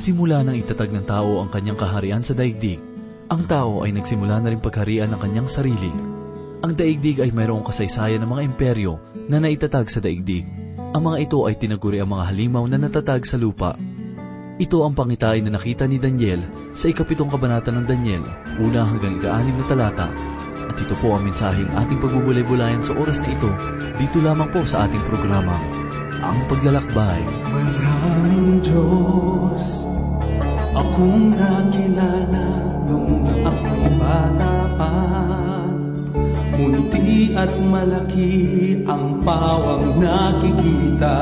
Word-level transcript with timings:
Simula 0.00 0.40
nang 0.40 0.56
itatag 0.56 0.96
ng 0.96 1.04
tao 1.04 1.44
ang 1.44 1.52
kanyang 1.52 1.76
kaharian 1.76 2.24
sa 2.24 2.32
daigdig, 2.32 2.80
ang 3.28 3.44
tao 3.44 3.84
ay 3.84 3.92
nagsimula 3.92 4.40
na 4.40 4.48
rin 4.48 4.56
pagharian 4.56 5.12
ng 5.12 5.20
kanyang 5.20 5.44
sarili. 5.44 5.92
Ang 6.64 6.72
daigdig 6.72 7.20
ay 7.20 7.28
mayroong 7.36 7.68
kasaysayan 7.68 8.24
ng 8.24 8.30
mga 8.32 8.42
imperyo 8.48 8.96
na 9.28 9.44
naitatag 9.44 9.92
sa 9.92 10.00
daigdig. 10.00 10.48
Ang 10.96 11.04
mga 11.04 11.28
ito 11.28 11.44
ay 11.44 11.52
tinaguri 11.60 12.00
ang 12.00 12.16
mga 12.16 12.32
halimaw 12.32 12.64
na 12.64 12.80
natatag 12.80 13.28
sa 13.28 13.36
lupa. 13.36 13.76
Ito 14.56 14.88
ang 14.88 14.96
pangitain 14.96 15.44
na 15.44 15.60
nakita 15.60 15.84
ni 15.84 16.00
Daniel 16.00 16.48
sa 16.72 16.88
ikapitong 16.88 17.28
kabanata 17.28 17.68
ng 17.68 17.84
Daniel, 17.84 18.24
una 18.56 18.88
hanggang 18.88 19.20
ika-anim 19.20 19.60
na 19.60 19.68
talata. 19.68 20.08
At 20.64 20.80
ito 20.80 20.96
po 20.96 21.12
ang 21.12 21.28
mensaheng 21.28 21.76
ating 21.76 22.00
pagbubulay-bulayan 22.00 22.80
sa 22.80 22.96
oras 22.96 23.20
na 23.20 23.36
ito, 23.36 23.52
dito 24.00 24.16
lamang 24.24 24.48
po 24.48 24.64
sa 24.64 24.88
ating 24.88 25.04
programa, 25.04 25.60
Ang 26.24 26.48
Paglalakbay. 26.48 27.20
Maraming 27.52 28.64
Diyos 28.64 29.89
akong 30.74 31.34
nakilala 31.34 32.48
nung 32.86 33.26
ako'y 33.42 33.84
bata 33.98 34.54
pa. 34.78 34.94
Munti 36.60 37.32
at 37.32 37.52
malaki 37.56 38.32
ang 38.84 39.24
pawang 39.24 39.96
nakikita. 39.96 41.18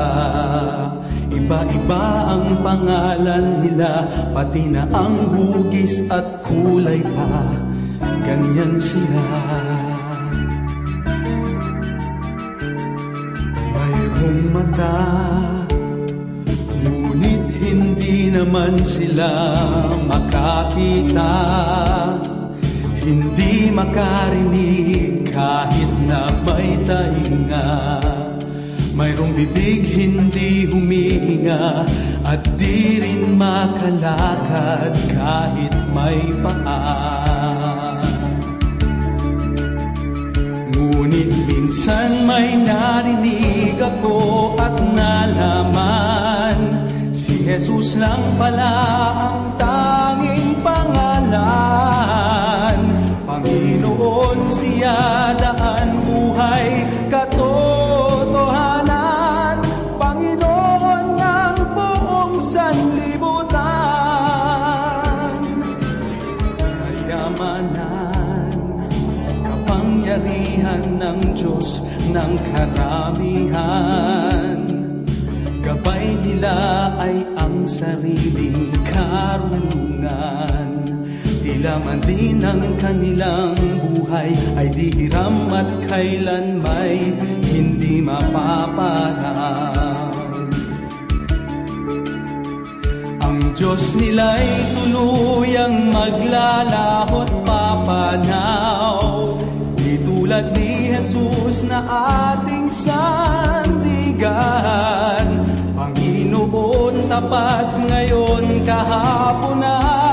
Iba-iba 1.29 2.03
ang 2.27 2.45
pangalan 2.59 3.63
nila, 3.63 4.05
pati 4.35 4.67
na 4.67 4.83
ang 4.91 5.31
hugis 5.33 6.03
at 6.11 6.43
kulay 6.43 6.99
pa. 7.01 7.45
Ganyan 8.27 8.77
sila. 8.77 9.25
Mayroong 13.73 14.41
mata, 14.53 14.95
hindi 17.69 18.33
naman 18.33 18.81
sila 18.81 19.53
makakita. 20.09 21.33
Hindi 22.99 23.69
makarinig 23.69 25.29
kahit 25.29 25.91
na 26.09 26.33
may 26.45 26.77
tainga. 26.85 27.69
Mayroong 28.97 29.31
bibig 29.31 29.87
hindi 29.87 30.67
humihinga 30.67 31.87
at 32.27 32.41
di 32.59 32.99
rin 32.99 33.39
makalakad 33.39 34.91
kahit 35.13 35.73
may 35.95 36.19
paa. 36.43 37.23
Ngunit 40.75 41.31
minsan 41.47 42.27
may 42.27 42.59
narinig 42.59 43.79
ako 43.79 44.19
at 44.59 44.75
nalaman 44.83 45.98
Jesus 47.49 47.97
lang 47.97 48.37
pala 48.37 48.69
ang 49.17 49.57
tanging 49.57 50.61
pangalan. 50.61 51.41
Panginoon 53.25 54.53
siya 54.53 55.33
daan 55.33 55.97
buhay 56.05 56.85
katotohanan. 57.09 59.65
Panginoon 59.97 61.05
ng 61.17 61.57
buong 61.73 62.37
sanlibutan. 62.37 63.57
Kayamanan 67.01 68.53
kapangyarihan 69.41 70.85
ng 71.01 71.33
Diyos 71.33 71.81
ng 72.13 72.31
karamihan. 72.53 73.89
Gabay 75.59 76.15
nila 76.25 76.89
ay 76.97 77.21
sariling 77.69 78.73
karunungan. 78.89 80.89
Tila 81.45 81.77
man 81.85 82.01
din 82.01 82.41
ang 82.41 82.65
kanilang 82.81 83.53
buhay 83.93 84.33
ay 84.57 84.73
di 84.73 84.89
hiram 84.89 85.53
at 85.53 85.69
kailan 85.85 86.65
may 86.65 87.13
hindi 87.45 88.01
mapaparang. 88.01 90.09
Ang 93.21 93.53
Diyos 93.53 93.93
nila'y 93.93 94.49
tuluyang 94.73 95.93
maglalahot 95.93 97.29
papanaw 97.45 99.37
Di 99.77 100.01
tulad 100.01 100.57
ni 100.57 100.89
Jesus 100.89 101.61
na 101.65 101.81
ating 102.33 102.69
sandigan 102.73 103.79
Panginoon 106.19 107.07
tapat 107.07 107.87
ngayon 107.87 108.67
kahapon 108.67 109.63
at 109.63 110.08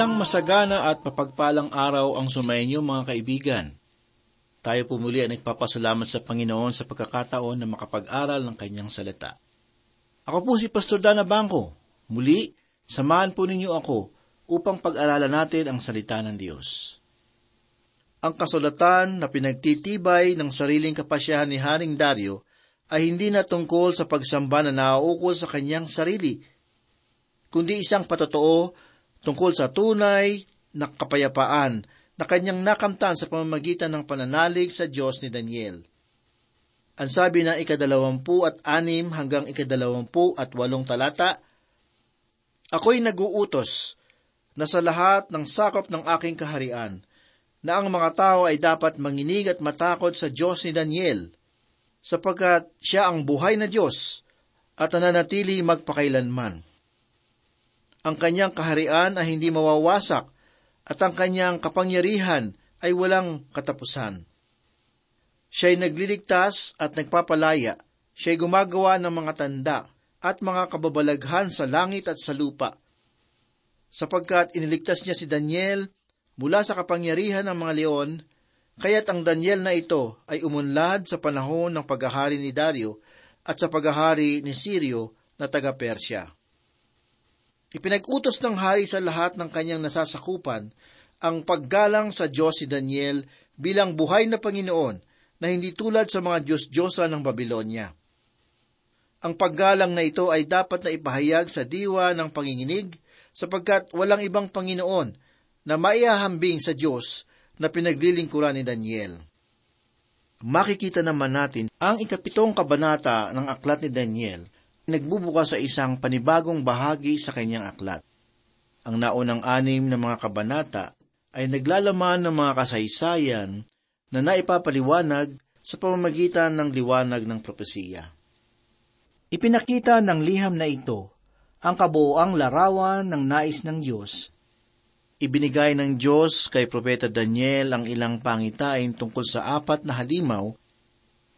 Isang 0.00 0.16
masagana 0.16 0.88
at 0.88 1.04
mapagpalang 1.04 1.76
araw 1.76 2.16
ang 2.16 2.24
sumainyo 2.24 2.80
mga 2.80 3.12
kaibigan. 3.12 3.68
Tayo 4.64 4.88
po 4.88 4.96
muli 4.96 5.20
ay 5.20 5.28
nagpapasalamat 5.28 6.08
sa 6.08 6.24
Panginoon 6.24 6.72
sa 6.72 6.88
pagkakataon 6.88 7.60
na 7.60 7.68
makapag-aral 7.68 8.40
ng 8.40 8.56
kanyang 8.56 8.88
salita. 8.88 9.36
Ako 10.24 10.40
po 10.40 10.56
si 10.56 10.72
Pastor 10.72 11.04
Dana 11.04 11.20
Bangko. 11.20 11.76
Muli, 12.16 12.48
samahan 12.88 13.36
po 13.36 13.44
ninyo 13.44 13.76
ako 13.76 14.08
upang 14.48 14.80
pag-aralan 14.80 15.28
natin 15.28 15.68
ang 15.68 15.84
salita 15.84 16.24
ng 16.24 16.32
Diyos. 16.32 16.96
Ang 18.24 18.40
kasulatan 18.40 19.20
na 19.20 19.28
pinagtitibay 19.28 20.32
ng 20.32 20.48
sariling 20.48 20.96
kapasyahan 20.96 21.52
ni 21.52 21.60
Haring 21.60 22.00
Dario 22.00 22.40
ay 22.88 23.04
hindi 23.04 23.28
na 23.28 23.44
tungkol 23.44 23.92
sa 23.92 24.08
pagsamba 24.08 24.64
na 24.64 24.72
nauukol 24.72 25.36
sa 25.36 25.44
kanyang 25.44 25.84
sarili, 25.84 26.40
kundi 27.52 27.84
isang 27.84 28.08
patotoo 28.08 28.88
tungkol 29.24 29.52
sa 29.52 29.68
tunay 29.72 30.44
na 30.76 30.88
kapayapaan 30.88 31.84
na 32.20 32.24
kanyang 32.28 32.60
nakamtan 32.60 33.16
sa 33.16 33.28
pamamagitan 33.28 33.88
ng 33.92 34.04
pananalig 34.04 34.68
sa 34.68 34.84
Diyos 34.84 35.24
ni 35.24 35.32
Daniel. 35.32 35.80
Ang 37.00 37.08
sabi 37.08 37.40
ng 37.40 37.56
ikadalawampu 37.64 38.44
at 38.44 38.60
anim 38.60 39.08
hanggang 39.08 39.48
ikadalawampu 39.48 40.36
at 40.36 40.52
walong 40.52 40.84
talata, 40.84 41.40
Ako'y 42.70 43.00
naguutos 43.00 43.96
na 44.54 44.68
sa 44.68 44.84
lahat 44.84 45.32
ng 45.32 45.48
sakop 45.48 45.88
ng 45.88 46.04
aking 46.20 46.36
kaharian, 46.36 47.00
na 47.64 47.80
ang 47.80 47.88
mga 47.88 48.10
tao 48.16 48.40
ay 48.44 48.56
dapat 48.60 48.96
manginig 49.00 49.48
at 49.48 49.64
matakot 49.64 50.12
sa 50.12 50.28
Diyos 50.28 50.64
ni 50.64 50.72
Daniel, 50.76 51.32
sapagkat 52.00 52.68
siya 52.80 53.08
ang 53.08 53.24
buhay 53.24 53.56
na 53.56 53.68
Diyos 53.68 54.24
at 54.76 54.92
nananatili 54.96 55.60
magpakailanman. 55.60 56.69
Ang 58.00 58.16
kanyang 58.16 58.56
kaharian 58.56 59.20
ay 59.20 59.36
hindi 59.36 59.52
mawawasak 59.52 60.24
at 60.88 60.98
ang 61.04 61.12
kanyang 61.12 61.60
kapangyarihan 61.60 62.56
ay 62.80 62.96
walang 62.96 63.44
katapusan. 63.52 64.24
Siya'y 65.52 65.76
nagliligtas 65.76 66.78
at 66.80 66.96
nagpapalaya, 66.96 67.76
siya'y 68.16 68.40
gumagawa 68.40 68.96
ng 68.96 69.12
mga 69.12 69.32
tanda 69.36 69.78
at 70.24 70.40
mga 70.40 70.72
kababalaghan 70.72 71.52
sa 71.52 71.68
langit 71.68 72.08
at 72.08 72.16
sa 72.16 72.32
lupa, 72.32 72.76
sapagkat 73.90 74.54
iniligtas 74.54 75.02
niya 75.04 75.16
si 75.16 75.26
Daniel 75.26 75.90
mula 76.40 76.64
sa 76.64 76.78
kapangyarihan 76.78 77.44
ng 77.50 77.56
mga 77.58 77.72
leon, 77.84 78.10
kaya't 78.80 79.10
ang 79.12 79.26
Daniel 79.26 79.60
na 79.60 79.76
ito 79.76 80.16
ay 80.30 80.40
umunlad 80.40 81.04
sa 81.04 81.20
panahon 81.20 81.74
ng 81.74 81.84
paghahari 81.84 82.40
ni 82.40 82.54
Dario 82.54 83.02
at 83.44 83.60
sa 83.60 83.68
paghahari 83.68 84.40
ni 84.40 84.56
Sirio 84.56 85.12
na 85.36 85.50
taga-Persya. 85.50 86.39
Ipinag-utos 87.70 88.42
ng 88.42 88.58
hari 88.58 88.82
sa 88.82 88.98
lahat 88.98 89.38
ng 89.38 89.46
kanyang 89.46 89.78
nasasakupan 89.78 90.74
ang 91.22 91.46
paggalang 91.46 92.10
sa 92.10 92.26
Diyos 92.26 92.58
si 92.58 92.66
Daniel 92.66 93.22
bilang 93.54 93.94
buhay 93.94 94.26
na 94.26 94.42
Panginoon 94.42 94.98
na 95.38 95.46
hindi 95.46 95.70
tulad 95.70 96.10
sa 96.10 96.18
mga 96.18 96.42
Diyos-Diyosa 96.42 97.06
ng 97.06 97.22
Babylonia. 97.22 97.94
Ang 99.22 99.36
paggalang 99.36 99.94
na 99.94 100.02
ito 100.02 100.32
ay 100.32 100.50
dapat 100.50 100.82
na 100.82 100.90
ipahayag 100.90 101.46
sa 101.46 101.62
diwa 101.62 102.10
ng 102.16 102.32
panginginig 102.34 102.96
sapagkat 103.30 103.92
walang 103.94 104.24
ibang 104.24 104.50
Panginoon 104.50 105.14
na 105.62 105.74
maihahambing 105.78 106.58
sa 106.58 106.74
Diyos 106.74 107.28
na 107.60 107.68
pinaglilingkuran 107.68 108.56
ni 108.56 108.64
Daniel. 108.64 109.14
makikita 110.40 111.04
naman 111.04 111.36
natin 111.36 111.68
ang 111.76 112.00
ikapitong 112.00 112.56
kabanata 112.56 113.28
ng 113.36 113.44
aklat 113.44 113.84
ni 113.84 113.92
Daniel 113.92 114.48
nagbubuka 114.90 115.46
sa 115.46 115.56
isang 115.56 115.96
panibagong 115.96 116.66
bahagi 116.66 117.16
sa 117.16 117.30
kanyang 117.30 117.70
aklat. 117.70 118.02
Ang 118.82 118.98
naunang 118.98 119.46
anim 119.46 119.86
na 119.86 119.94
mga 119.94 120.16
kabanata 120.18 120.98
ay 121.30 121.46
naglalaman 121.46 122.26
ng 122.26 122.34
mga 122.34 122.52
kasaysayan 122.58 123.62
na 124.10 124.20
naipapaliwanag 124.20 125.38
sa 125.62 125.76
pamamagitan 125.78 126.50
ng 126.58 126.74
liwanag 126.74 127.22
ng 127.28 127.38
propesiya. 127.38 128.10
Ipinakita 129.30 130.02
ng 130.02 130.20
liham 130.26 130.58
na 130.58 130.66
ito 130.66 131.14
ang 131.62 131.78
kabuoang 131.78 132.34
larawan 132.34 133.06
ng 133.06 133.22
nais 133.22 133.62
ng 133.62 133.78
Diyos. 133.78 134.34
Ibinigay 135.20 135.76
ng 135.76 136.00
Diyos 136.00 136.48
kay 136.48 136.64
Propeta 136.64 137.06
Daniel 137.06 137.76
ang 137.76 137.84
ilang 137.84 138.24
pangitain 138.24 138.96
tungkol 138.96 139.22
sa 139.22 139.54
apat 139.60 139.84
na 139.84 139.92
halimaw 140.00 140.48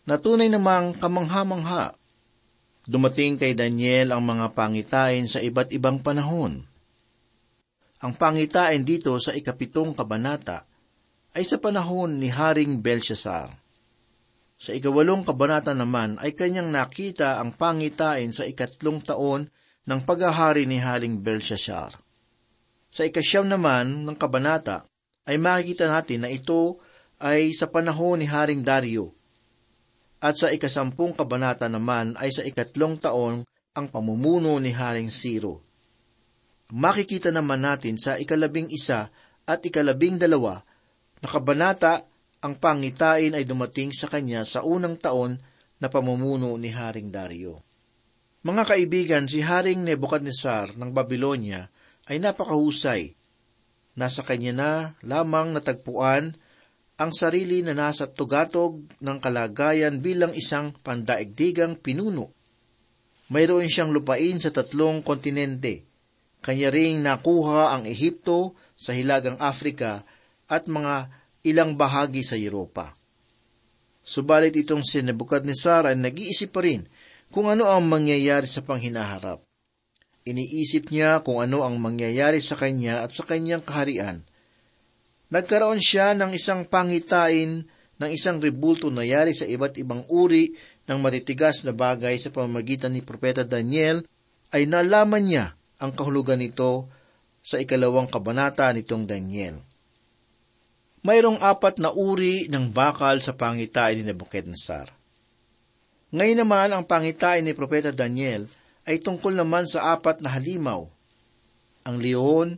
na 0.07 0.15
tunay 0.17 0.47
namang 0.47 0.95
kamangha-mangha. 0.97 1.99
Dumating 2.83 3.39
kay 3.39 3.55
Daniel 3.55 4.11
ang 4.11 4.27
mga 4.27 4.59
pangitain 4.59 5.31
sa 5.31 5.39
iba't 5.39 5.71
ibang 5.71 6.03
panahon. 6.03 6.67
Ang 8.03 8.13
pangitain 8.19 8.83
dito 8.83 9.15
sa 9.23 9.31
ikapitong 9.31 9.95
kabanata 9.95 10.67
ay 11.39 11.47
sa 11.47 11.63
panahon 11.63 12.19
ni 12.19 12.27
Haring 12.27 12.83
Belshazzar. 12.83 13.55
Sa 14.59 14.75
ikawalong 14.75 15.23
kabanata 15.23 15.71
naman 15.71 16.19
ay 16.19 16.35
kanyang 16.35 16.75
nakita 16.75 17.39
ang 17.39 17.55
pangitain 17.55 18.35
sa 18.35 18.43
ikatlong 18.43 18.99
taon 18.99 19.47
ng 19.87 20.01
paghahari 20.03 20.67
ni 20.67 20.83
Haring 20.83 21.23
Belshazzar. 21.23 21.95
Sa 22.91 23.03
ikasyam 23.07 23.47
naman 23.47 24.03
ng 24.03 24.19
kabanata 24.19 24.83
ay 25.23 25.39
makikita 25.39 25.87
natin 25.87 26.27
na 26.27 26.31
ito 26.35 26.83
ay 27.23 27.55
sa 27.55 27.71
panahon 27.71 28.19
ni 28.19 28.27
Haring 28.27 28.67
Dario. 28.67 29.15
At 30.23 30.39
sa 30.39 30.55
ikasampung 30.55 31.19
kabanata 31.19 31.67
naman 31.67 32.15
ay 32.15 32.31
sa 32.31 32.47
ikatlong 32.47 33.03
taon 33.03 33.43
ang 33.75 33.87
pamumuno 33.91 34.55
ni 34.63 34.71
Haring 34.71 35.11
Siro 35.11 35.73
makikita 36.73 37.29
naman 37.29 37.61
natin 37.61 38.01
sa 38.01 38.17
ikalabing 38.17 38.73
isa 38.73 39.13
at 39.45 39.61
ikalabing 39.61 40.17
dalawa 40.17 40.65
na 41.21 41.29
kabanata 41.29 42.09
ang 42.43 42.57
pangitain 42.57 43.37
ay 43.37 43.45
dumating 43.45 43.93
sa 43.93 44.09
kanya 44.09 44.43
sa 44.49 44.65
unang 44.65 44.97
taon 44.97 45.37
na 45.79 45.87
pamumuno 45.93 46.57
ni 46.57 46.73
Haring 46.73 47.13
Dario. 47.13 47.61
Mga 48.43 48.63
kaibigan, 48.67 49.25
si 49.31 49.39
Haring 49.39 49.87
Nebuchadnezzar 49.87 50.75
ng 50.75 50.91
Babylonia 50.91 51.71
ay 52.11 52.19
napakahusay. 52.19 53.15
Nasa 53.95 54.27
kanya 54.27 54.53
na 54.57 54.71
lamang 55.07 55.55
natagpuan 55.55 56.35
ang 57.03 57.11
sarili 57.11 57.67
na 57.67 57.75
nasa 57.75 58.07
tugatog 58.07 58.79
ng 59.03 59.19
kalagayan 59.19 59.99
bilang 59.99 60.31
isang 60.39 60.71
pandaigdigang 60.87 61.83
pinuno. 61.83 62.31
Mayroon 63.35 63.67
siyang 63.67 63.91
lupain 63.91 64.39
sa 64.39 64.55
tatlong 64.55 65.03
kontinente, 65.03 65.83
kanya 66.39 66.71
ring 66.71 67.03
nakuha 67.03 67.75
ang 67.75 67.83
Ehipto 67.89 68.55
sa 68.79 68.95
Hilagang 68.95 69.43
Afrika 69.43 70.07
at 70.47 70.71
mga 70.71 71.11
ilang 71.43 71.75
bahagi 71.75 72.23
sa 72.23 72.39
Europa. 72.39 72.95
Subalit 74.03 74.55
itong 74.59 74.83
si 74.83 74.99
Nebuchadnezzar 75.03 75.91
ay 75.91 75.97
nag-iisip 75.99 76.51
pa 76.51 76.67
rin 76.67 76.83
kung 77.31 77.47
ano 77.47 77.71
ang 77.71 77.87
mangyayari 77.87 78.47
sa 78.51 78.63
panghinaharap. 78.63 79.43
Iniisip 80.23 80.91
niya 80.95 81.23
kung 81.23 81.43
ano 81.43 81.67
ang 81.67 81.79
mangyayari 81.79 82.39
sa 82.39 82.55
kanya 82.55 83.03
at 83.03 83.11
sa 83.11 83.27
kanyang 83.27 83.63
kaharian. 83.63 84.23
Nagkaroon 85.33 85.81
siya 85.81 86.13
ng 86.13 86.37
isang 86.37 86.69
pangitain 86.69 87.65
ng 87.97 88.11
isang 88.13 88.37
rebulto 88.37 88.93
na 88.93 89.01
yari 89.01 89.33
sa 89.33 89.49
iba't 89.49 89.81
ibang 89.81 90.05
uri 90.13 90.53
ng 90.85 90.99
matitigas 91.01 91.65
na 91.65 91.73
bagay 91.73 92.21
sa 92.21 92.29
pamamagitan 92.29 92.93
ni 92.93 93.01
Propeta 93.01 93.41
Daniel 93.41 94.05
ay 94.53 94.69
nalaman 94.69 95.25
niya 95.25 95.57
ang 95.81 95.97
kahulugan 95.97 96.37
nito 96.37 96.85
sa 97.41 97.57
ikalawang 97.57 98.13
kabanata 98.13 98.69
nitong 98.77 99.09
Daniel. 99.09 99.57
Mayroong 101.03 101.41
apat 101.41 101.81
na 101.81 101.91
uri 101.91 102.47
ng 102.53 102.69
bakal 102.71 103.19
sa 103.25 103.33
pangitain 103.33 103.99
ni 103.99 104.05
Nebuchadnezzar. 104.07 104.93
Ngayon 106.13 106.39
naman 106.45 106.77
ang 106.77 106.85
pangitain 106.85 107.41
ni 107.41 107.57
Propeta 107.57 107.89
Daniel 107.89 108.45
ay 108.85 109.01
tungkol 109.01 109.33
naman 109.33 109.65
sa 109.65 109.97
apat 109.97 110.21
na 110.21 110.29
halimaw. 110.29 110.85
Ang 111.89 111.97
leon, 111.99 112.49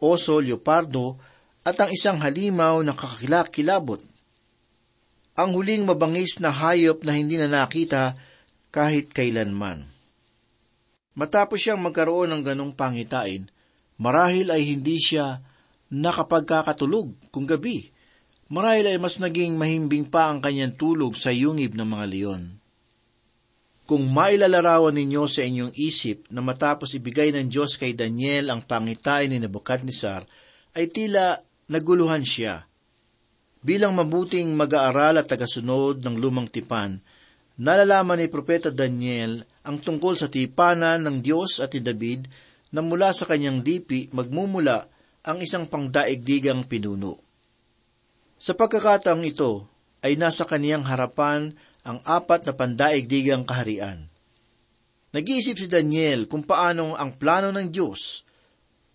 oso, 0.00 0.40
leopardo, 0.40 1.20
at 1.64 1.76
ang 1.80 1.90
isang 1.90 2.20
halimaw 2.20 2.84
na 2.84 2.92
kakakilakilabot. 2.92 4.04
Ang 5.34 5.50
huling 5.56 5.82
mabangis 5.88 6.38
na 6.38 6.52
hayop 6.52 7.02
na 7.02 7.16
hindi 7.16 7.40
na 7.40 7.48
nakita 7.48 8.14
kahit 8.70 9.10
kailanman. 9.10 9.88
Matapos 11.16 11.58
siyang 11.58 11.80
magkaroon 11.80 12.30
ng 12.30 12.42
ganong 12.44 12.74
pangitain, 12.76 13.48
marahil 13.98 14.52
ay 14.52 14.62
hindi 14.62 15.00
siya 15.00 15.40
nakapagkakatulog 15.90 17.30
kung 17.32 17.46
gabi. 17.48 17.90
Marahil 18.50 18.94
ay 18.94 18.98
mas 19.00 19.18
naging 19.18 19.56
mahimbing 19.56 20.06
pa 20.06 20.28
ang 20.30 20.42
kanyang 20.44 20.76
tulog 20.76 21.16
sa 21.16 21.32
yungib 21.32 21.74
ng 21.74 21.88
mga 21.88 22.06
leon. 22.10 22.42
Kung 23.84 24.10
mailalarawan 24.10 24.96
ninyo 24.96 25.24
sa 25.28 25.44
inyong 25.44 25.76
isip 25.76 26.28
na 26.32 26.40
matapos 26.40 26.96
ibigay 26.96 27.32
ng 27.36 27.52
Diyos 27.52 27.76
kay 27.76 27.92
Daniel 27.92 28.48
ang 28.52 28.64
pangitain 28.64 29.28
ni 29.28 29.38
Nebuchadnezzar, 29.38 30.24
ay 30.74 30.90
tila 30.90 31.38
naguluhan 31.68 32.24
siya. 32.24 32.68
Bilang 33.64 33.96
mabuting 33.96 34.52
mag-aaral 34.52 35.20
at 35.20 35.26
tagasunod 35.28 36.04
ng 36.04 36.20
lumang 36.20 36.48
tipan, 36.52 37.00
nalalaman 37.56 38.20
ni 38.20 38.28
Propeta 38.28 38.68
Daniel 38.68 39.40
ang 39.64 39.80
tungkol 39.80 40.20
sa 40.20 40.28
tipanan 40.28 41.00
ng 41.00 41.24
Diyos 41.24 41.64
at 41.64 41.72
ni 41.72 41.80
David 41.80 42.28
na 42.74 42.84
mula 42.84 43.14
sa 43.16 43.24
kanyang 43.24 43.64
dipi 43.64 44.12
magmumula 44.12 44.84
ang 45.24 45.40
isang 45.40 45.64
pangdaigdigang 45.64 46.68
pinuno. 46.68 47.16
Sa 48.36 48.52
pagkakataong 48.52 49.24
ito 49.24 49.64
ay 50.04 50.20
nasa 50.20 50.44
kaniyang 50.44 50.84
harapan 50.84 51.56
ang 51.80 52.04
apat 52.04 52.44
na 52.44 52.52
pandaigdigang 52.52 53.48
kaharian. 53.48 54.04
Nag-iisip 55.16 55.56
si 55.56 55.66
Daniel 55.70 56.28
kung 56.28 56.44
paanong 56.44 56.98
ang 56.98 57.16
plano 57.16 57.48
ng 57.54 57.72
Diyos 57.72 58.26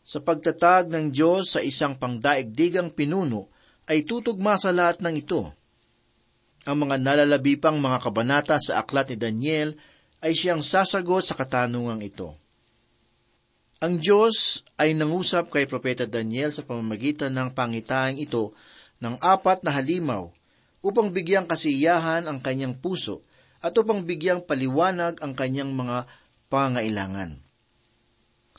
sa 0.09 0.17
pagtatag 0.17 0.89
ng 0.89 1.13
Diyos 1.13 1.53
sa 1.53 1.61
isang 1.61 1.93
pangdaigdigang 1.93 2.89
pinuno 2.97 3.45
ay 3.85 4.09
tutugma 4.09 4.57
sa 4.57 4.73
lahat 4.73 5.05
ng 5.05 5.13
ito. 5.21 5.45
Ang 6.65 6.89
mga 6.89 6.97
nalalabi 6.97 7.61
pang 7.61 7.77
mga 7.77 8.01
kabanata 8.01 8.57
sa 8.57 8.81
aklat 8.81 9.13
ni 9.13 9.17
Daniel 9.21 9.77
ay 10.25 10.33
siyang 10.33 10.65
sasagot 10.65 11.29
sa 11.29 11.37
katanungang 11.37 12.01
ito. 12.01 12.33
Ang 13.85 14.01
Diyos 14.01 14.65
ay 14.81 14.97
nangusap 14.97 15.53
kay 15.53 15.69
Propeta 15.69 16.09
Daniel 16.09 16.49
sa 16.49 16.65
pamamagitan 16.65 17.29
ng 17.29 17.53
pangitaing 17.53 18.17
ito 18.17 18.57
ng 19.05 19.13
apat 19.21 19.61
na 19.61 19.77
halimaw 19.77 20.33
upang 20.81 21.13
bigyang 21.13 21.45
kasiyahan 21.45 22.25
ang 22.25 22.41
kanyang 22.41 22.73
puso 22.73 23.21
at 23.61 23.77
upang 23.77 24.01
bigyang 24.09 24.41
paliwanag 24.41 25.21
ang 25.21 25.37
kanyang 25.37 25.69
mga 25.77 26.09
pangailangan. 26.49 27.48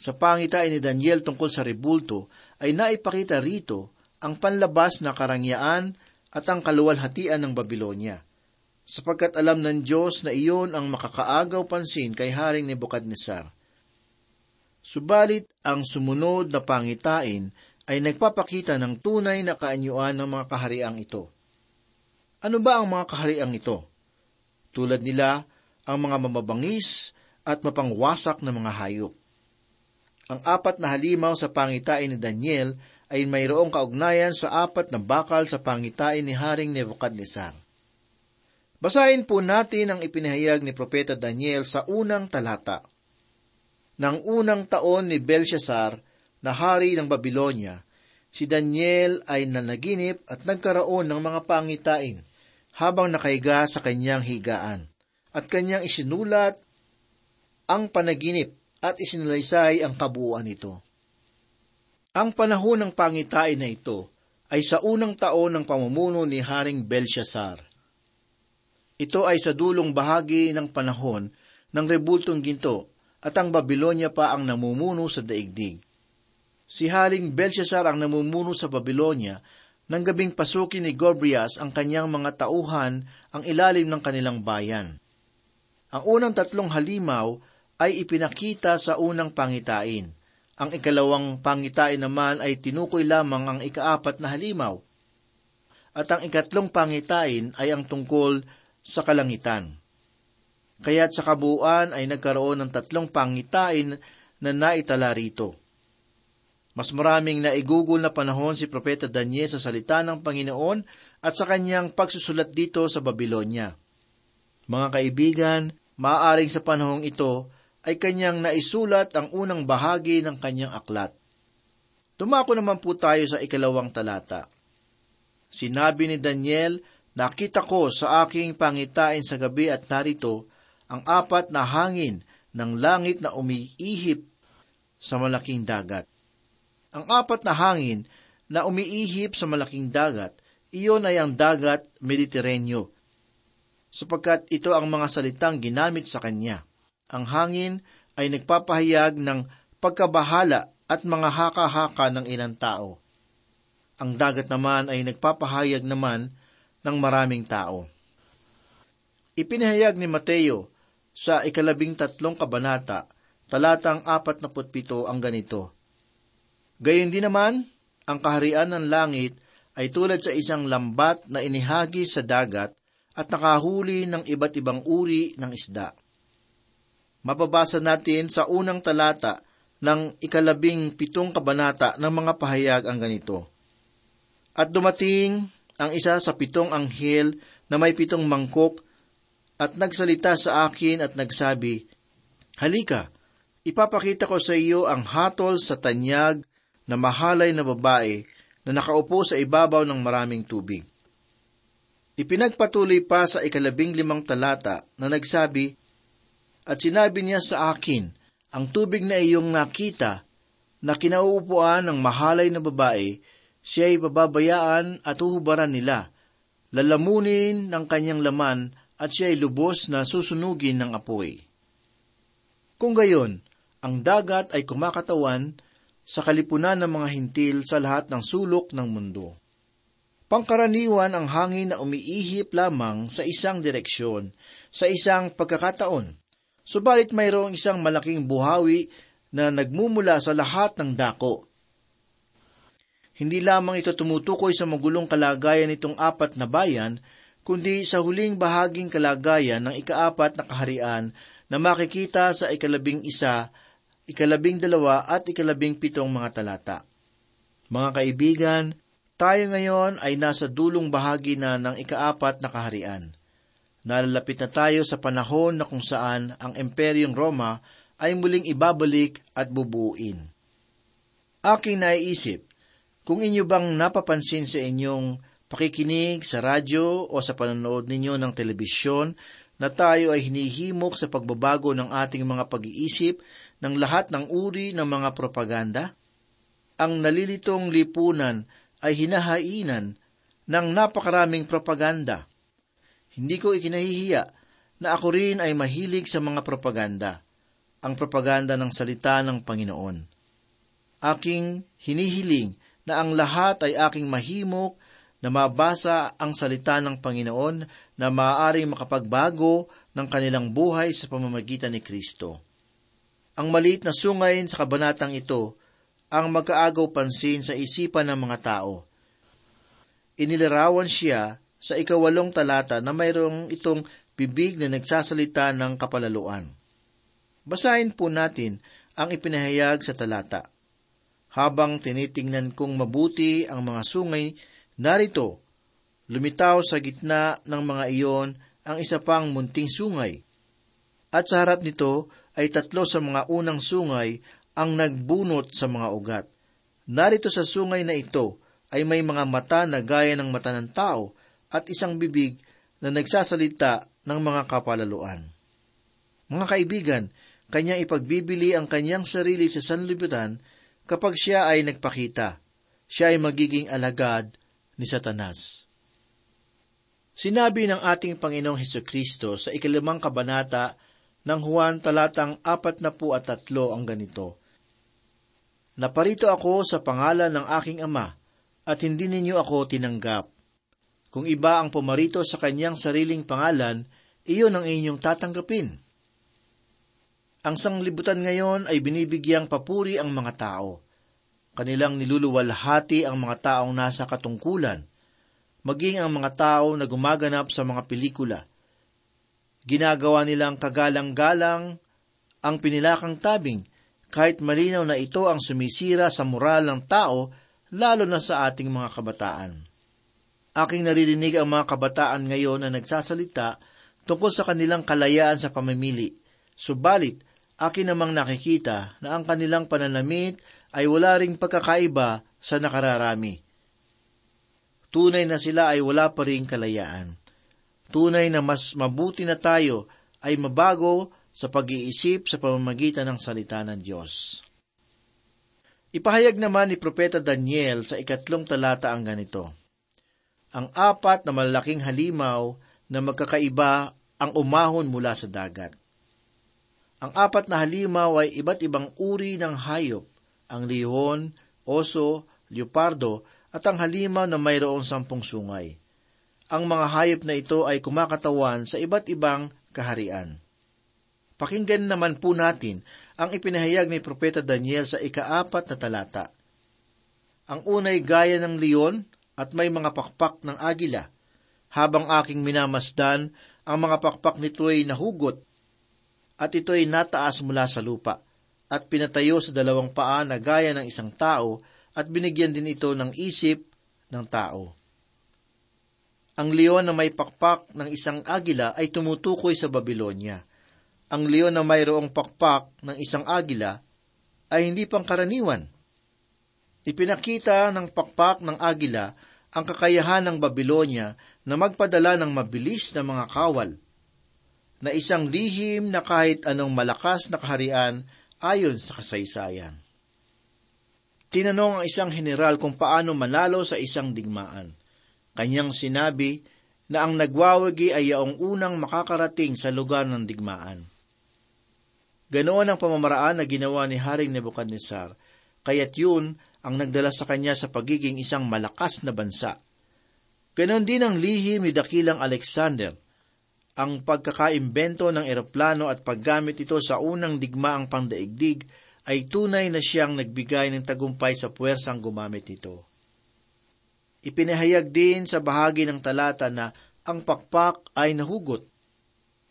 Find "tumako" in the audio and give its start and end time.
122.21-122.53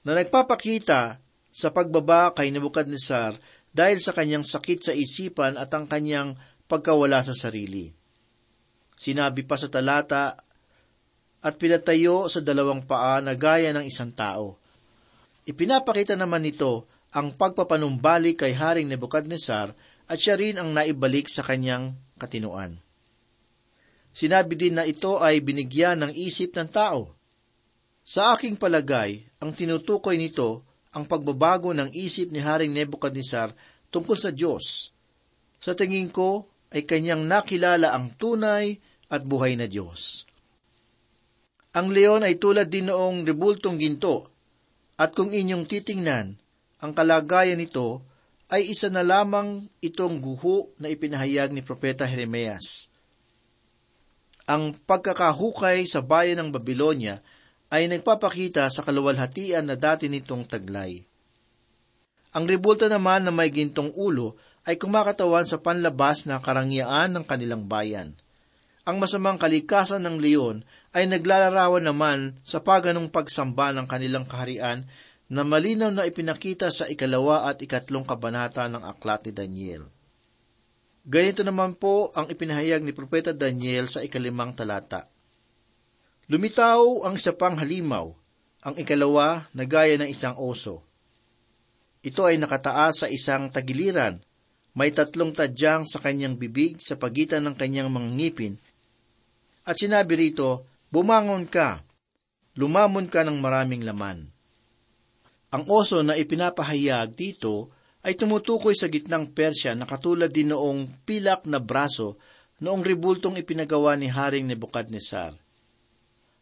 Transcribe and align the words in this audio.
na 0.05 0.13
nagpapakita 0.13 1.17
sa 1.49 1.67
pagbaba 1.73 2.31
kay 2.37 2.53
Nebuchadnezzar 2.53 3.35
dahil 3.73 3.97
sa 3.97 4.13
kanyang 4.13 4.45
sakit 4.45 4.79
sa 4.85 4.93
isipan 4.93 5.57
at 5.57 5.73
ang 5.73 5.89
kanyang 5.89 6.37
pagkawala 6.69 7.25
sa 7.25 7.33
sarili. 7.33 7.89
Sinabi 8.93 9.41
pa 9.41 9.57
sa 9.57 9.67
talata, 9.67 10.37
at 11.39 11.55
pinatayo 11.55 12.27
sa 12.27 12.43
dalawang 12.43 12.83
paa 12.83 13.23
na 13.23 13.31
gaya 13.31 13.71
ng 13.71 13.87
isang 13.87 14.11
tao. 14.11 14.59
Ipinapakita 15.47 16.19
naman 16.19 16.43
nito 16.43 16.85
ang 17.15 17.33
pagpapanumbalik 17.33 18.43
kay 18.43 18.53
Haring 18.53 18.91
Nebuchadnezzar 18.91 19.71
at 20.09 20.17
siya 20.19 20.35
rin 20.35 20.59
ang 20.59 20.75
naibalik 20.75 21.31
sa 21.31 21.41
kanyang 21.41 21.95
katinuan. 22.19 22.75
Sinabi 24.11 24.59
din 24.59 24.75
na 24.75 24.83
ito 24.83 25.21
ay 25.23 25.39
binigyan 25.39 26.03
ng 26.03 26.11
isip 26.11 26.59
ng 26.59 26.69
tao. 26.69 27.15
Sa 28.03 28.35
aking 28.35 28.59
palagay, 28.59 29.23
ang 29.39 29.55
tinutukoy 29.55 30.19
nito 30.19 30.65
ang 30.91 31.05
pagbabago 31.05 31.71
ng 31.71 31.93
isip 31.93 32.33
ni 32.33 32.41
Haring 32.41 32.73
Nebuchadnezzar 32.73 33.53
tungkol 33.93 34.17
sa 34.17 34.33
Diyos. 34.33 34.91
Sa 35.61 35.71
tingin 35.77 36.09
ko 36.11 36.49
ay 36.69 36.85
kanyang 36.85 37.25
nakilala 37.25 37.93
ang 37.93 38.13
tunay 38.13 38.77
at 39.09 39.25
buhay 39.25 39.57
na 39.57 39.65
Diyos. 39.65 40.29
Ang 41.73 41.93
leon 41.93 42.25
ay 42.25 42.37
tulad 42.37 42.69
din 42.69 42.89
noong 42.89 43.25
rebultong 43.25 43.77
ginto, 43.77 44.25
at 44.99 45.13
kung 45.13 45.33
inyong 45.33 45.65
titingnan, 45.69 46.37
ang 46.81 46.91
kalagayan 46.91 47.61
nito 47.61 48.03
ay 48.49 48.73
isa 48.73 48.89
na 48.89 49.05
lamang 49.05 49.69
itong 49.79 50.17
guho 50.17 50.73
na 50.81 50.89
ipinahayag 50.89 51.53
ni 51.53 51.61
Propeta 51.61 52.09
Jeremias. 52.09 52.89
Ang 54.49 54.73
pagkakahukay 54.73 55.85
sa 55.85 56.01
bayan 56.01 56.41
ng 56.41 56.49
Babylonia 56.49 57.21
ay 57.69 57.85
nagpapakita 57.85 58.65
sa 58.73 58.81
kaluwalhatian 58.81 59.69
na 59.69 59.77
dati 59.77 60.09
nitong 60.09 60.49
taglay. 60.49 61.05
Ang 62.33 62.49
rebulta 62.49 62.89
naman 62.89 63.29
na 63.29 63.31
may 63.33 63.53
gintong 63.53 63.93
ulo 63.93 64.33
ay 64.69 64.77
kumakatawan 64.77 65.41
sa 65.49 65.57
panlabas 65.57 66.29
na 66.29 66.37
karangyaan 66.37 67.17
ng 67.17 67.25
kanilang 67.25 67.65
bayan. 67.65 68.13
Ang 68.85 69.01
masamang 69.01 69.41
kalikasan 69.41 70.05
ng 70.05 70.21
leon 70.21 70.61
ay 70.93 71.09
naglalarawan 71.09 71.81
naman 71.81 72.37
sa 72.45 72.61
paganong 72.61 73.09
pagsamba 73.09 73.73
ng 73.73 73.89
kanilang 73.89 74.29
kaharian 74.29 74.85
na 75.25 75.41
malinaw 75.41 75.89
na 75.89 76.05
ipinakita 76.05 76.69
sa 76.69 76.85
ikalawa 76.85 77.49
at 77.49 77.65
ikatlong 77.65 78.05
kabanata 78.05 78.69
ng 78.69 78.85
aklat 78.85 79.25
ni 79.25 79.33
Daniel. 79.33 79.83
Ganito 81.01 81.41
naman 81.41 81.73
po 81.73 82.13
ang 82.13 82.29
ipinahayag 82.29 82.85
ni 82.85 82.93
Propeta 82.93 83.33
Daniel 83.33 83.89
sa 83.89 84.05
ikalimang 84.05 84.53
talata. 84.53 85.09
Lumitaw 86.29 87.09
ang 87.09 87.17
isa 87.17 87.33
pang 87.33 87.57
halimaw, 87.57 88.13
ang 88.61 88.75
ikalawa 88.77 89.49
na 89.49 89.65
gaya 89.65 89.97
ng 89.97 90.13
isang 90.13 90.37
oso. 90.37 90.85
Ito 92.05 92.29
ay 92.29 92.37
nakataas 92.37 93.05
sa 93.05 93.07
isang 93.09 93.49
tagiliran, 93.49 94.21
may 94.77 94.93
tatlong 94.93 95.33
tadyang 95.33 95.85
sa 95.87 96.01
kanyang 96.01 96.37
bibig 96.37 96.77
sa 96.81 96.97
pagitan 96.97 97.45
ng 97.45 97.55
kanyang 97.57 97.89
mga 97.89 98.09
ngipin, 98.13 98.53
at 99.69 99.77
sinabi 99.77 100.17
rito, 100.17 100.65
Bumangon 100.89 101.45
ka, 101.45 101.85
lumamon 102.57 103.05
ka 103.05 103.21
ng 103.21 103.37
maraming 103.37 103.85
laman. 103.85 104.25
Ang 105.53 105.63
oso 105.69 106.01
na 106.01 106.17
ipinapahayag 106.17 107.13
dito 107.13 107.69
ay 108.01 108.17
tumutukoy 108.17 108.73
sa 108.73 108.89
gitnang 108.89 109.29
Persya 109.29 109.77
na 109.77 109.85
katulad 109.85 110.33
din 110.33 110.49
noong 110.49 111.05
pilak 111.05 111.45
na 111.45 111.61
braso 111.61 112.17
noong 112.65 112.81
ribultong 112.81 113.37
ipinagawa 113.37 113.93
ni 113.93 114.09
Haring 114.09 114.49
Nebukadnesar. 114.49 115.37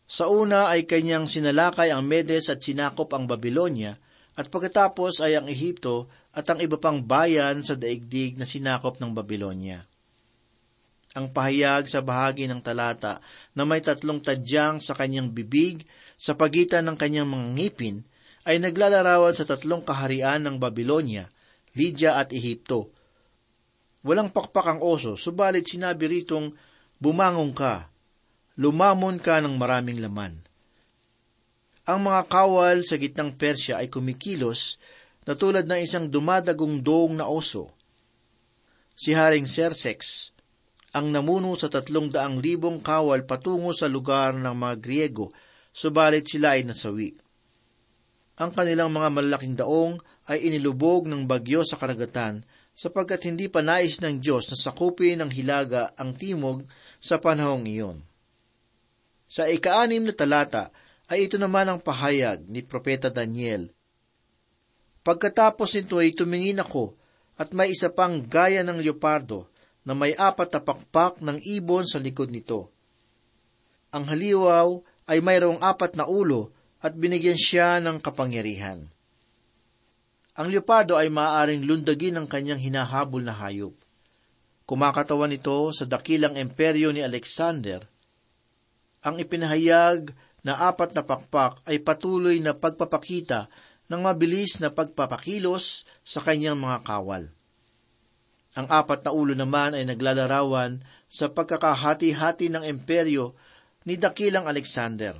Sa 0.07 0.31
una 0.31 0.71
ay 0.71 0.87
kanyang 0.87 1.27
sinalakay 1.27 1.91
ang 1.91 2.07
Medes 2.07 2.47
at 2.47 2.63
sinakop 2.63 3.11
ang 3.11 3.27
Babylonia, 3.27 3.99
at 4.37 4.47
pagkatapos 4.47 5.19
ay 5.19 5.35
ang 5.35 5.51
Ehipto 5.51 6.07
at 6.37 6.45
ang 6.53 6.61
iba 6.61 6.77
pang 6.77 7.01
bayan 7.01 7.65
sa 7.65 7.73
daigdig 7.73 8.37
na 8.37 8.45
sinakop 8.45 9.01
ng 9.01 9.09
Babylonia. 9.09 9.81
Ang 11.17 11.33
pahayag 11.33 11.89
sa 11.89 12.05
bahagi 12.05 12.45
ng 12.45 12.61
talata 12.61 13.17
na 13.57 13.65
may 13.65 13.81
tatlong 13.81 14.21
tadyang 14.21 14.77
sa 14.77 14.93
kanyang 14.93 15.33
bibig 15.33 15.81
sa 16.13 16.37
pagitan 16.37 16.85
ng 16.85 16.93
kanyang 16.93 17.25
mga 17.25 17.47
ngipin 17.57 17.97
ay 18.45 18.61
naglalarawan 18.61 19.33
sa 19.33 19.49
tatlong 19.49 19.81
kaharian 19.81 20.45
ng 20.45 20.61
Babylonia, 20.61 21.25
Lydia 21.73 22.21
at 22.21 22.29
Ehipto. 22.29 22.93
Walang 24.05 24.29
pakpak 24.29 24.77
ang 24.77 24.79
oso, 24.85 25.17
subalit 25.17 25.65
sinabi 25.65 26.05
ritong, 26.05 26.53
Bumangong 27.01 27.53
ka, 27.57 27.89
lumamon 28.61 29.17
ka 29.17 29.41
ng 29.41 29.57
maraming 29.57 29.97
laman. 29.97 30.37
Ang 31.89 31.99
mga 32.05 32.21
kawal 32.29 32.85
sa 32.85 33.01
gitnang 33.01 33.33
Persya 33.33 33.81
ay 33.81 33.89
kumikilos 33.89 34.77
na 35.27 35.35
tulad 35.35 35.67
ng 35.67 35.83
isang 35.83 36.07
dumadagong 36.07 36.79
doong 36.79 37.19
na 37.19 37.27
oso. 37.27 37.67
Si 38.95 39.11
Haring 39.11 39.45
Sersex, 39.45 40.31
ang 40.95 41.11
namuno 41.11 41.53
sa 41.59 41.67
tatlong 41.67 42.07
daang 42.07 42.39
libong 42.39 42.79
kawal 42.79 43.27
patungo 43.27 43.75
sa 43.75 43.91
lugar 43.91 44.33
ng 44.33 44.55
mga 44.55 44.75
Griego, 44.79 45.35
subalit 45.75 46.25
sila 46.25 46.55
ay 46.55 46.63
nasawi. 46.63 47.13
Ang 48.39 48.55
kanilang 48.55 48.89
mga 48.89 49.09
malalaking 49.11 49.59
daong 49.59 49.99
ay 50.31 50.47
inilubog 50.47 51.05
ng 51.05 51.27
bagyo 51.27 51.61
sa 51.67 51.75
karagatan 51.75 52.41
sapagkat 52.77 53.25
hindi 53.25 53.49
pa 53.49 53.65
nais 53.65 53.97
ng 54.01 54.21
Diyos 54.21 54.49
na 54.53 54.57
sakupin 54.57 55.21
ng 55.21 55.33
hilaga 55.33 55.91
ang 55.97 56.13
timog 56.13 56.65
sa 57.01 57.17
panahong 57.17 57.65
iyon. 57.65 57.97
Sa 59.27 59.49
ikaanim 59.49 60.07
na 60.07 60.13
talata 60.13 60.69
ay 61.09 61.27
ito 61.27 61.35
naman 61.41 61.67
ang 61.67 61.79
pahayag 61.81 62.45
ni 62.47 62.63
Propeta 62.63 63.09
Daniel. 63.09 63.76
Pagkatapos 65.07 65.71
nito 65.79 66.03
ay 66.03 66.11
tumingin 66.11 66.59
ako 66.59 66.91
at 67.39 67.55
may 67.55 67.71
isa 67.71 67.87
pang 67.87 68.27
gaya 68.27 68.59
ng 68.67 68.83
leopardo 68.83 69.47
na 69.87 69.95
may 69.95 70.11
apat 70.11 70.51
na 70.51 70.59
pakpak 70.59 71.23
ng 71.23 71.39
ibon 71.47 71.87
sa 71.87 71.95
likod 71.95 72.27
nito. 72.27 72.67
Ang 73.95 74.03
haliwaw 74.11 74.67
ay 75.07 75.23
mayroong 75.23 75.63
apat 75.63 75.95
na 75.95 76.03
ulo 76.03 76.51
at 76.83 76.91
binigyan 76.91 77.39
siya 77.39 77.79
ng 77.79 78.03
kapangyarihan. 78.03 78.83
Ang 80.35 80.47
leopardo 80.51 80.99
ay 80.99 81.07
maaaring 81.07 81.63
lundagin 81.63 82.19
ng 82.19 82.27
kanyang 82.27 82.59
hinahabol 82.59 83.23
na 83.23 83.31
hayop. 83.31 83.71
Kumakatawan 84.67 85.31
ito 85.31 85.71
sa 85.71 85.87
dakilang 85.87 86.35
imperyo 86.35 86.91
ni 86.91 86.99
Alexander– 86.99 87.79
ang 89.07 89.21
ipinahayag 89.21 90.11
na 90.41 90.67
apat 90.67 90.91
na 90.91 90.99
pakpak 90.99 91.63
ay 91.63 91.79
patuloy 91.79 92.43
na 92.43 92.51
pagpapakita 92.51 93.47
ng 93.87 94.01
mabilis 94.03 94.59
na 94.59 94.71
pagpapakilos 94.71 95.87
sa 96.03 96.19
kanyang 96.19 96.59
mga 96.59 96.83
kawal. 96.83 97.23
Ang 98.57 98.67
apat 98.67 99.05
na 99.05 99.11
ulo 99.13 99.37
naman 99.37 99.77
ay 99.77 99.85
naglalarawan 99.85 100.81
sa 101.07 101.29
pagkakahati-hati 101.31 102.51
ng 102.51 102.63
imperyo 102.65 103.37
ni 103.87 103.95
Dakilang 103.95 104.49
Alexander. 104.49 105.15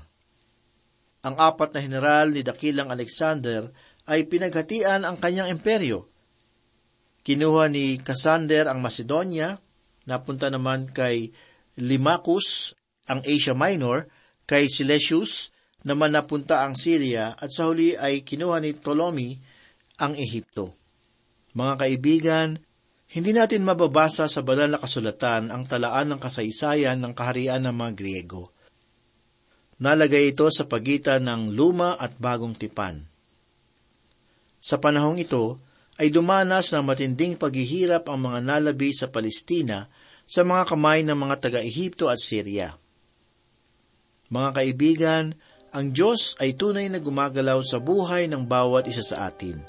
Ang 1.23 1.35
apat 1.37 1.75
na 1.75 1.79
general 1.79 2.33
ni 2.33 2.41
Dakilang 2.43 2.91
Alexander 2.91 3.69
ay 4.07 4.27
pinaghatian 4.27 5.03
ang 5.03 5.19
kanyang 5.19 5.51
imperyo. 5.51 6.07
Kinuha 7.23 7.67
ni 7.67 7.99
Cassander 7.99 8.71
ang 8.71 8.79
Macedonia, 8.79 9.59
napunta 10.07 10.47
naman 10.47 10.87
kay 10.95 11.35
Limacus 11.75 12.71
ang 13.07 13.19
Asia 13.27 13.51
Minor, 13.51 14.07
kay 14.47 14.71
Silesius 14.71 15.51
naman 15.87 16.11
napunta 16.11 16.67
ang 16.67 16.75
Syria 16.75 17.31
at 17.39 17.55
sa 17.55 17.71
huli 17.71 17.95
ay 17.95 18.27
kinuha 18.27 18.59
ni 18.59 18.75
Ptolemy 18.75 19.39
ang 20.03 20.19
Ehipto. 20.19 20.75
Mga 21.55 21.73
kaibigan, 21.79 22.49
hindi 23.15 23.31
natin 23.31 23.63
mababasa 23.63 24.27
sa 24.27 24.43
banal 24.43 24.75
na 24.75 24.83
kasulatan 24.83 25.47
ang 25.47 25.63
talaan 25.63 26.11
ng 26.11 26.19
kasaysayan 26.19 26.99
ng 26.99 27.15
kaharian 27.15 27.63
ng 27.63 27.71
mga 27.71 27.91
Griego. 27.95 28.51
Nalagay 29.79 30.35
ito 30.35 30.43
sa 30.51 30.67
pagitan 30.67 31.23
ng 31.23 31.55
luma 31.55 31.95
at 31.95 32.19
bagong 32.19 32.59
tipan. 32.59 33.07
Sa 34.59 34.75
panahong 34.75 35.23
ito, 35.23 35.55
ay 35.97 36.11
dumanas 36.11 36.69
ng 36.75 36.83
matinding 36.83 37.39
paghihirap 37.39 38.05
ang 38.11 38.27
mga 38.27 38.39
nalabi 38.43 38.91
sa 38.91 39.07
Palestina 39.07 39.87
sa 40.27 40.43
mga 40.43 40.67
kamay 40.67 41.01
ng 41.07 41.15
mga 41.15 41.35
taga-Ehipto 41.47 42.11
at 42.11 42.19
Syria. 42.19 42.75
Mga 44.27 44.49
kaibigan, 44.51 45.23
ang 45.71 45.91
Diyos 45.91 46.39
ay 46.39 46.55
tunay 46.55 46.87
na 46.87 47.03
gumagalaw 47.03 47.59
sa 47.59 47.83
buhay 47.83 48.31
ng 48.31 48.47
bawat 48.47 48.87
isa 48.87 49.03
sa 49.03 49.27
atin. 49.27 49.59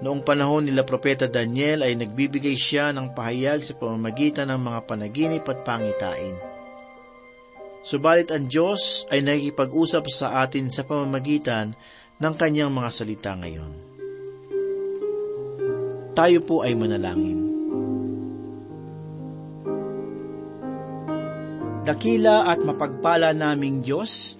Noong 0.00 0.24
panahon 0.24 0.64
nila 0.64 0.80
Propeta 0.88 1.28
Daniel 1.28 1.84
ay 1.84 1.92
nagbibigay 1.92 2.56
siya 2.56 2.88
ng 2.96 3.12
pahayag 3.12 3.60
sa 3.60 3.76
pamamagitan 3.76 4.48
ng 4.48 4.60
mga 4.60 4.80
panaginip 4.88 5.44
at 5.44 5.60
pangitain. 5.60 6.32
Subalit 7.84 8.32
ang 8.32 8.48
Diyos 8.48 9.04
ay 9.12 9.20
nakikipag-usap 9.20 10.04
sa 10.08 10.40
atin 10.40 10.72
sa 10.72 10.88
pamamagitan 10.88 11.76
ng 12.16 12.34
kanyang 12.36 12.72
mga 12.72 12.90
salita 12.92 13.32
ngayon. 13.36 13.72
Tayo 16.16 16.38
po 16.48 16.64
ay 16.64 16.72
manalangin. 16.76 17.40
Dakila 21.84 22.48
at 22.48 22.60
mapagpala 22.60 23.32
naming 23.32 23.80
Diyos, 23.80 24.39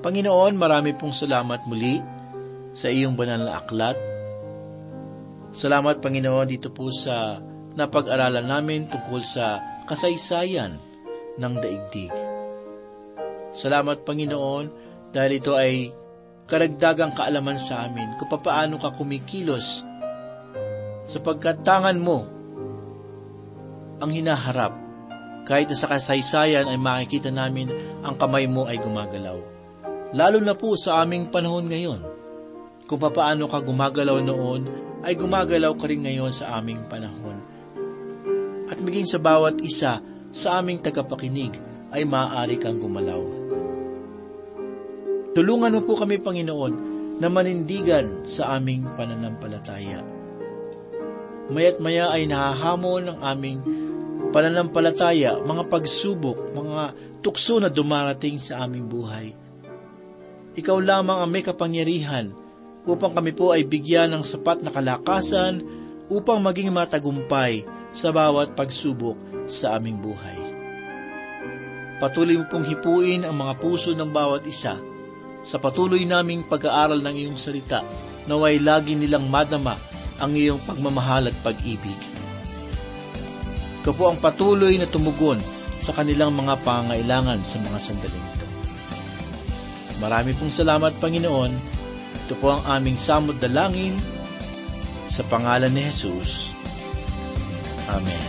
Panginoon, 0.00 0.56
marami 0.56 0.96
pong 0.96 1.12
salamat 1.12 1.68
muli 1.68 2.00
sa 2.72 2.88
iyong 2.88 3.12
banal 3.12 3.44
na 3.44 3.60
aklat. 3.60 4.00
Salamat, 5.52 6.00
Panginoon, 6.00 6.48
dito 6.48 6.72
po 6.72 6.88
sa 6.88 7.36
napag-aralan 7.76 8.48
namin 8.48 8.88
tungkol 8.88 9.20
sa 9.20 9.60
kasaysayan 9.84 10.72
ng 11.36 11.54
daigdig. 11.60 12.08
Salamat, 13.52 14.00
Panginoon, 14.08 14.72
dahil 15.12 15.36
ito 15.36 15.52
ay 15.52 15.92
karagdagang 16.48 17.12
kaalaman 17.12 17.60
sa 17.60 17.84
amin 17.84 18.16
kung 18.16 18.32
paano 18.40 18.80
ka 18.80 18.96
kumikilos 18.96 19.84
sapagkat 21.04 21.60
tangan 21.60 22.00
mo 22.00 22.24
ang 24.00 24.08
hinaharap. 24.08 24.72
Kahit 25.44 25.68
sa 25.76 25.92
kasaysayan 25.92 26.72
ay 26.72 26.78
makikita 26.80 27.28
namin 27.28 27.68
ang 28.00 28.16
kamay 28.16 28.48
mo 28.48 28.64
ay 28.64 28.80
gumagalaw. 28.80 29.59
Lalo 30.10 30.42
na 30.42 30.58
po 30.58 30.74
sa 30.74 31.06
aming 31.06 31.30
panahon 31.30 31.70
ngayon. 31.70 32.02
Kung 32.90 32.98
papaano 32.98 33.46
ka 33.46 33.62
gumagalaw 33.62 34.18
noon, 34.18 34.66
ay 35.06 35.14
gumagalaw 35.14 35.70
ka 35.78 35.86
rin 35.86 36.02
ngayon 36.02 36.34
sa 36.34 36.58
aming 36.58 36.82
panahon. 36.90 37.38
At 38.66 38.82
maging 38.82 39.06
sa 39.06 39.22
bawat 39.22 39.62
isa 39.62 40.02
sa 40.34 40.48
aming 40.58 40.82
tagapakinig 40.82 41.54
ay 41.94 42.02
maaari 42.02 42.58
kang 42.58 42.82
gumalaw. 42.82 43.22
Tulungan 45.30 45.78
mo 45.78 45.80
po 45.86 45.94
kami, 45.94 46.18
Panginoon, 46.18 46.74
na 47.22 47.30
manindigan 47.30 48.26
sa 48.26 48.58
aming 48.58 48.90
pananampalataya. 48.98 50.02
Mayat 51.54 51.78
maya 51.78 52.10
ay 52.10 52.26
nahahamon 52.26 53.14
ng 53.14 53.18
aming 53.22 53.58
pananampalataya, 54.34 55.38
mga 55.38 55.70
pagsubok, 55.70 56.50
mga 56.50 56.98
tukso 57.22 57.62
na 57.62 57.70
dumarating 57.70 58.42
sa 58.42 58.66
aming 58.66 58.90
buhay 58.90 59.39
ikaw 60.58 60.82
lamang 60.82 61.22
ang 61.22 61.30
may 61.30 61.46
kapangyarihan 61.46 62.34
upang 62.82 63.14
kami 63.14 63.30
po 63.30 63.54
ay 63.54 63.62
bigyan 63.62 64.10
ng 64.10 64.24
sapat 64.26 64.64
na 64.64 64.74
kalakasan 64.74 65.62
upang 66.10 66.42
maging 66.42 66.74
matagumpay 66.74 67.62
sa 67.94 68.10
bawat 68.10 68.58
pagsubok 68.58 69.14
sa 69.46 69.78
aming 69.78 69.98
buhay. 70.02 70.38
Patuloy 72.00 72.40
mo 72.40 72.48
pong 72.48 72.64
hipuin 72.64 73.28
ang 73.28 73.36
mga 73.36 73.60
puso 73.60 73.92
ng 73.92 74.08
bawat 74.08 74.42
isa 74.48 74.80
sa 75.44 75.56
patuloy 75.60 76.02
naming 76.02 76.42
pag-aaral 76.48 76.98
ng 76.98 77.14
iyong 77.14 77.38
salita 77.38 77.84
naway 78.24 78.60
lagi 78.60 78.96
nilang 78.96 79.28
madama 79.28 79.76
ang 80.20 80.32
iyong 80.36 80.60
pagmamahal 80.64 81.28
at 81.32 81.36
pag-ibig. 81.40 81.96
Ikaw 83.80 83.92
po 83.96 84.12
ang 84.12 84.18
patuloy 84.20 84.76
na 84.76 84.84
tumugon 84.84 85.40
sa 85.80 85.96
kanilang 85.96 86.36
mga 86.36 86.60
pangailangan 86.60 87.40
sa 87.40 87.56
mga 87.56 87.78
sandaling. 87.80 88.39
Marami 90.00 90.32
pong 90.32 90.48
salamat, 90.48 90.96
Panginoon. 90.96 91.52
Ito 92.26 92.34
po 92.40 92.56
ang 92.56 92.64
aming 92.80 92.96
samod 92.96 93.36
dalangin 93.36 93.92
sa 95.12 95.20
pangalan 95.28 95.68
ni 95.70 95.84
Jesus. 95.92 96.56
Amen. 97.90 98.24